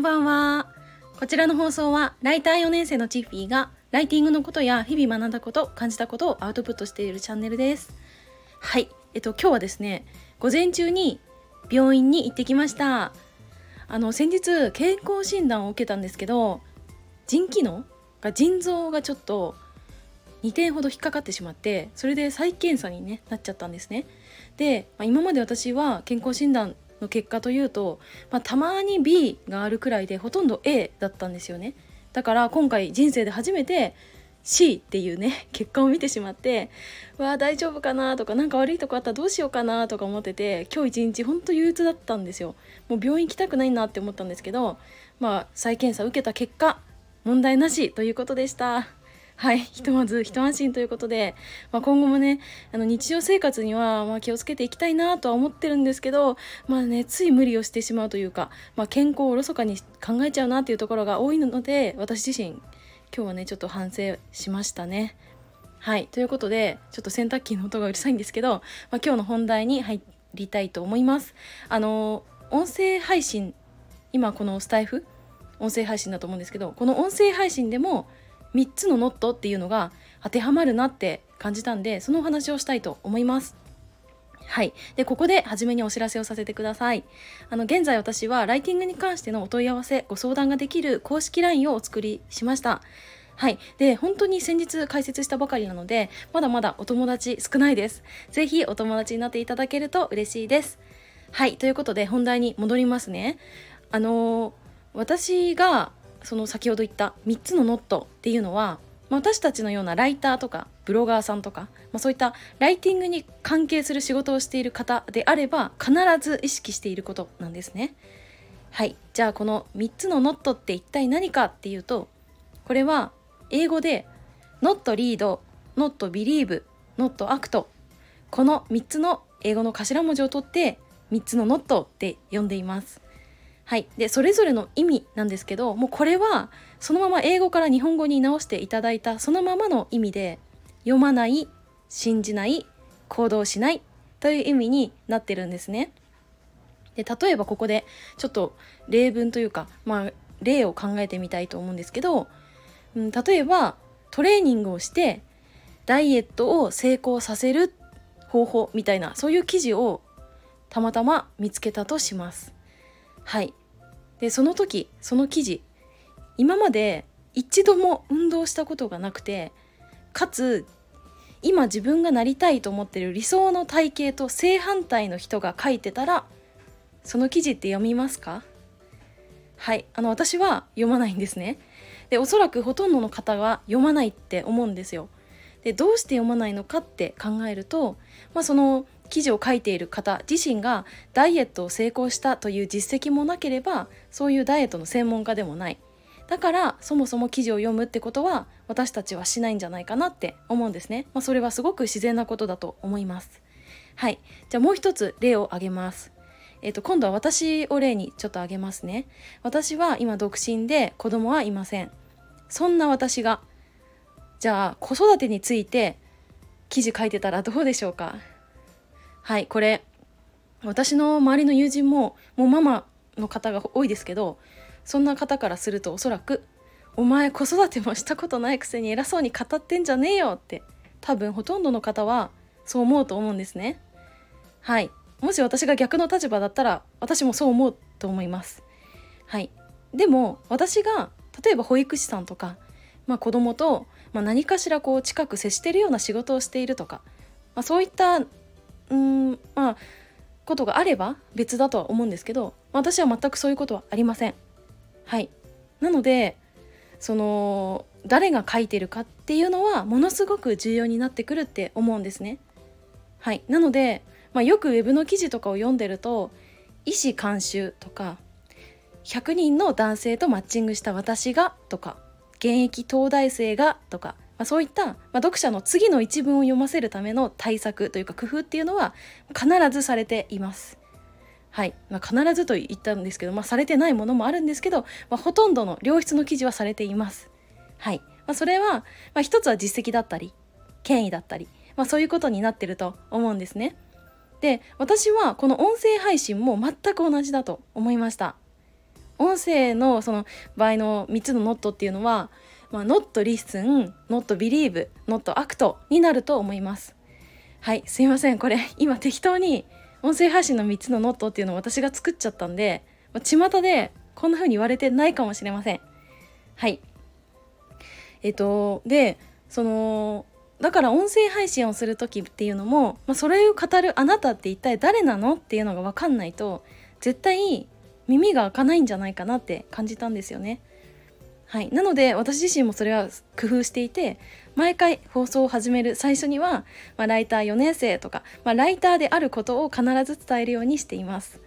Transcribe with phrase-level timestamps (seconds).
[0.00, 0.66] んばんは。
[1.18, 7.92] こちらの放送は、ライター4年生のチッフィーが、ライティングのことや日々学んだこと、感じたことをアウトプットしているチャンネルです。
[8.60, 8.88] はい。
[9.12, 10.06] えっと、今日はですね、
[10.38, 11.20] 午前中に
[11.70, 13.12] 病院に行ってきました。
[13.88, 16.62] あの、先日、健康診断を受けたんですけど、
[17.26, 17.84] 腎機能
[18.22, 19.54] が腎臓がちょっと
[20.42, 24.06] 2点ほど引っかかってしまってそれで再検査に、ね、なっちゃったんですね。
[24.56, 27.98] で、まあ、今まで私は健康診断の結果というと、
[28.30, 31.74] まあ、たまに B があるくらいでほとんど A だったんですよね。
[32.12, 33.94] だから今回人生で初めて
[34.42, 36.70] C っていうね 結果を見てしまって
[37.18, 38.16] わあ大丈夫かな？
[38.16, 39.86] とか何か悪いとこあったらどうしようかな？
[39.86, 42.54] とか思ってて今日一日ほんと憂鬱だったんですよ。
[42.88, 44.78] もう病院行きたくないなって思ったんですけど
[45.18, 46.80] まあ再検査受けた結果
[47.24, 48.88] 問題なしということでした。
[49.40, 51.34] はい、ひとまず一安心ということで、
[51.72, 52.40] まあ、今後もね
[52.74, 56.36] あの日常生活にはま気をつけていきたいなとは思ってるんですけど、
[56.68, 62.60] まあね、つい無理をしてしまうというか、まあ、健康をおろそかに考えちゃうなっていうところが多いので私自身今
[63.12, 65.16] 日はねちょっと反省しましたね。
[65.78, 68.56] はいということでちょっと洗濯機の音がうるさいんですけど、
[68.90, 70.02] まあ、今日の本題に入
[70.34, 71.34] りたいと思います。
[71.70, 73.54] あの音声配信
[74.12, 75.06] 今このスタイフ？
[75.60, 78.06] 音声配信だと思うんですけどこの音声配信でも
[78.54, 83.60] 3つのノットっていうのが当てはまるなって感じたんでそのお話をしたいと思います。
[84.50, 84.72] はい。
[84.96, 87.04] で、ここで初めにお知らせをさせてください。
[87.50, 92.82] あの、現在私はライティングに関してのお問い合わせ、ご相談ができる公式 LINE をお作りしました。
[93.36, 93.60] はい。
[93.78, 98.02] で、本当に先日解説したばかりなので、まだまだお友達少ないです。
[98.32, 100.80] ぜひお友達になっていただけると嬉しいです。
[101.30, 101.56] はい。
[101.56, 103.38] ということで本題に戻りますね。
[103.92, 104.52] あのー、
[104.94, 108.78] 私がその先ほど言った3つのノットっていうのは
[109.10, 117.94] 私たちのようなライターとかブロガーさんとか、まあ、そういったライティングに関係する仕事をしている方であれば必ず意識していることなんですね。
[118.70, 122.08] はいじゃあこの3つのノットって一体何かっていうと
[122.64, 123.10] これは
[123.50, 124.06] 英語で
[124.62, 125.38] not read,
[125.76, 126.62] not believe,
[126.96, 127.64] not act
[128.30, 130.78] この3つの英語の頭文字を取って
[131.10, 133.00] 3つのノットって呼んでいます。
[133.70, 136.50] はい、でそれぞれの意味なんですけどもうこれは
[136.80, 140.40] そのまま英語から日本語に直していただいたそのままの意味で
[140.80, 141.46] 読まない
[141.88, 142.66] 信じない
[143.06, 143.80] 行動しない
[144.18, 145.92] という意味になってるんですね。
[146.96, 147.86] で例えばここで
[148.18, 148.56] ちょっと
[148.88, 150.12] 例文というか、まあ、
[150.42, 152.26] 例を考えてみたいと思うんですけど、
[152.96, 153.76] うん、例えば
[154.10, 155.22] トレーニングをして
[155.86, 157.72] ダイエットを成功させる
[158.26, 160.00] 方法みたいなそういう記事を
[160.70, 162.52] たまたま見つけたとします。
[163.22, 163.54] はい
[164.20, 165.62] でその時その記事
[166.36, 167.04] 今まで
[167.34, 169.52] 一度も運動したことがなくて
[170.12, 170.66] かつ
[171.42, 176.24] 今自分がなりたいと思ってる理想の体型と正反対の人が書いてたら
[177.02, 178.42] その記事って読みますか？
[179.56, 181.58] はいあの私は読まないんですね。
[182.10, 185.08] でおそらくほとんどの方は読まないって思うんですよ。
[185.62, 187.96] でどうして読まないのかって考えると、
[188.34, 195.78] まあ、その記事を書いている方自身がダイエットを成功したという実績もなければそういうダイエットの専門家でもない。
[196.28, 203.42] だからそもそも記事を読むってことは私たちはしないんじゃないかなって思うんですね、まあ、それはすごく自然なことだと思います。
[203.96, 204.20] はい。
[204.48, 206.12] じゃあもう一つ例を挙げます。
[206.62, 209.06] えー、と今度は私を例にちょっと挙げますね。
[209.42, 211.90] 私は今独身で子供はいません。
[212.48, 213.40] そんな私が
[214.38, 215.98] じゃあ子育てについて
[216.68, 218.14] 記事書いてたらどうでしょうか？
[219.22, 219.84] はいこれ
[220.64, 222.86] 私の周りの友人ももうママ
[223.16, 224.38] の方が多いですけど
[224.84, 226.42] そんな方からするとおそらく
[226.96, 230.62] 「お前子育てもしたことないくせに偉そうに語ってんじゃねえよ」って
[231.00, 232.30] 多分ほとんどの方は
[232.64, 233.80] そう思うと思うんですね。
[234.60, 238.62] はいもし私が逆の立場だったら私もそう思うと思います。
[239.26, 239.50] はい
[239.94, 241.10] でも私が
[241.44, 242.56] 例えば保育士さんとか、
[243.06, 247.00] まあ、子供と、まあ、何かしらこう近く接してるような仕事をしているとか、
[247.54, 248.20] まあ、そういった
[248.90, 249.76] うんまあ
[250.44, 254.34] ことがあれば別だとは思うんですけど私は全くそういうことはありません。
[255.04, 255.28] はい
[255.80, 256.36] なので
[256.98, 262.38] その誰が書いてるかっていうのはものすごく重要になってくるって思うんですね。
[263.18, 264.02] はいなので、
[264.32, 266.30] まあ、よくウェブの記事とかを読んでると
[266.84, 268.16] 医師監修とか
[269.04, 271.96] 100人の男性とマッチングした私がとか
[272.36, 278.94] 現役東大生がとかまあ、そういった、まあ、読者の次の一文を読ませるための対策というか工夫っていうのは
[279.38, 280.78] 必ずされています。
[281.50, 287.28] はい、まあ、必ずと言ったんですけど、まあ、されてないものもあるんですけど、まあ、ほとんどの良質の記事はされています。
[287.76, 288.84] はい、ま、それは、ま
[289.16, 290.32] あ、一つは実績だったり
[290.84, 291.46] 権威だったり、
[291.76, 293.76] ま、そういうことになってると思うんですね。
[294.40, 298.36] で私はこの音声配信も全く同じだと思いました。
[299.18, 300.24] 音声のその
[300.56, 302.30] 場合の3つのノットっていうのは、
[302.70, 306.94] まあ、not listen, not believe, not act になると思います。
[307.60, 308.38] はいすいません。
[308.38, 309.66] これ今適当に
[310.02, 312.82] 音声配信の3つのノットっていうのを私が作っちゃったんで、
[313.12, 315.80] まあ、巷でこんな風に言われてないかもしれません。
[316.56, 316.80] はい。
[318.22, 319.18] えっとで
[319.48, 320.26] その
[320.60, 326.64] だから音声配信をする時っていうのも、まあ、それを語るあなたって一体誰なのっていうのが分かんないと
[327.00, 327.66] 絶対
[328.06, 330.60] 耳が開かないんじゃないかなって感じたんですよね。
[331.50, 334.20] はい、なので私自身もそれは工夫していて
[334.54, 336.64] 毎回放送を始める最初には、
[336.96, 341.40] まあ、ライター4年生とか、まあ、ライターであることを必ず伝えるようにしています。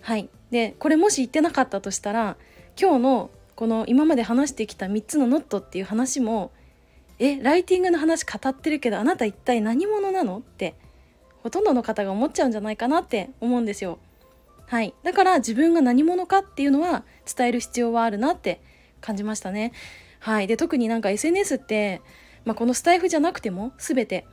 [0.00, 2.36] はい、でこれもし言ってなかったとしたら
[2.80, 6.50] 今日のこの今まで話してきた3つのノットっていう話も
[7.20, 10.38] えライティングの話語ってるけどあなた一体何者なの？
[10.38, 10.74] って
[11.44, 14.00] ほとんどの方が思っちゃうんじゃないかなって思うんですよ。
[14.66, 18.60] はい、だから自分が何者かっていうのは伝える必要はあるなって
[19.00, 19.72] 感じましたね。
[20.20, 22.02] はい、で特になんか SNS って、
[22.44, 24.26] まあ、このスタイフじゃなくても全て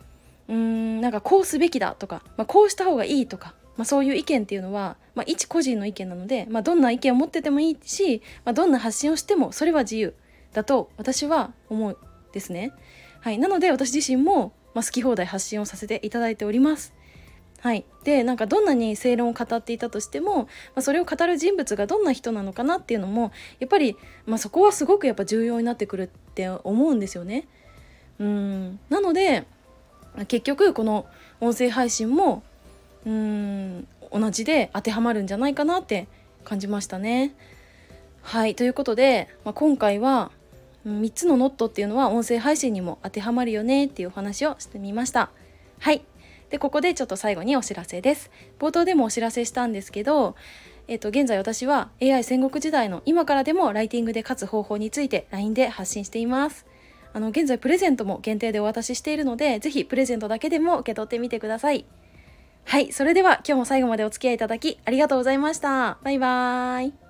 [0.48, 10.14] うーんなんかこうすべきだとか、まあ、こうした方がいいとか、まあ、そういう意見っていうのは、まあ、一個人の意見なので、まあ、どんな意見を持っててもいいし、まあ、どんな発信をしてもそれは自由
[10.54, 11.98] だと私は思う
[12.32, 12.72] ですね。
[13.22, 16.94] はい、なので私自身も、まあ、好き放題発信をさせていただいております。
[17.66, 23.98] はい、でなんかどんなに正論を語っていたとしても、まあ、それを語る人物がどんな人なのかなっていうのもやっぱり、
[24.28, 27.48] まあ、そこはすごくやっぱ重要になってくるって思うんですよね。
[28.20, 29.46] うんなので
[30.28, 31.08] 結局この
[31.42, 32.44] 音声配信も
[33.04, 36.08] うん同じで当てはまるんじゃないかなって
[36.44, 37.34] 感じましたね。
[38.22, 40.30] はいということで、まあ、今回は
[40.86, 45.32] 3つのノットっていうのは音声配信にも当てはまるよねっていうお話をしてみました。
[45.80, 46.06] はい
[46.50, 50.36] でここでちょっと最後にお知らせです冒頭でもお知らせしたんですけど
[50.88, 56.66] えっと、現在私は AI 戦国時代の今からでもライティングで勝つ方法について LINE で発信しています。
[57.14, 61.86] あの、現在プレゼントも限定でお渡ししているので、ぜひプレゼントだけでも受け取ってみてください。
[62.66, 65.98] はい、それでは今日も最後までお付き合いいただきありがとうございました。
[66.04, 67.05] バイバーイ。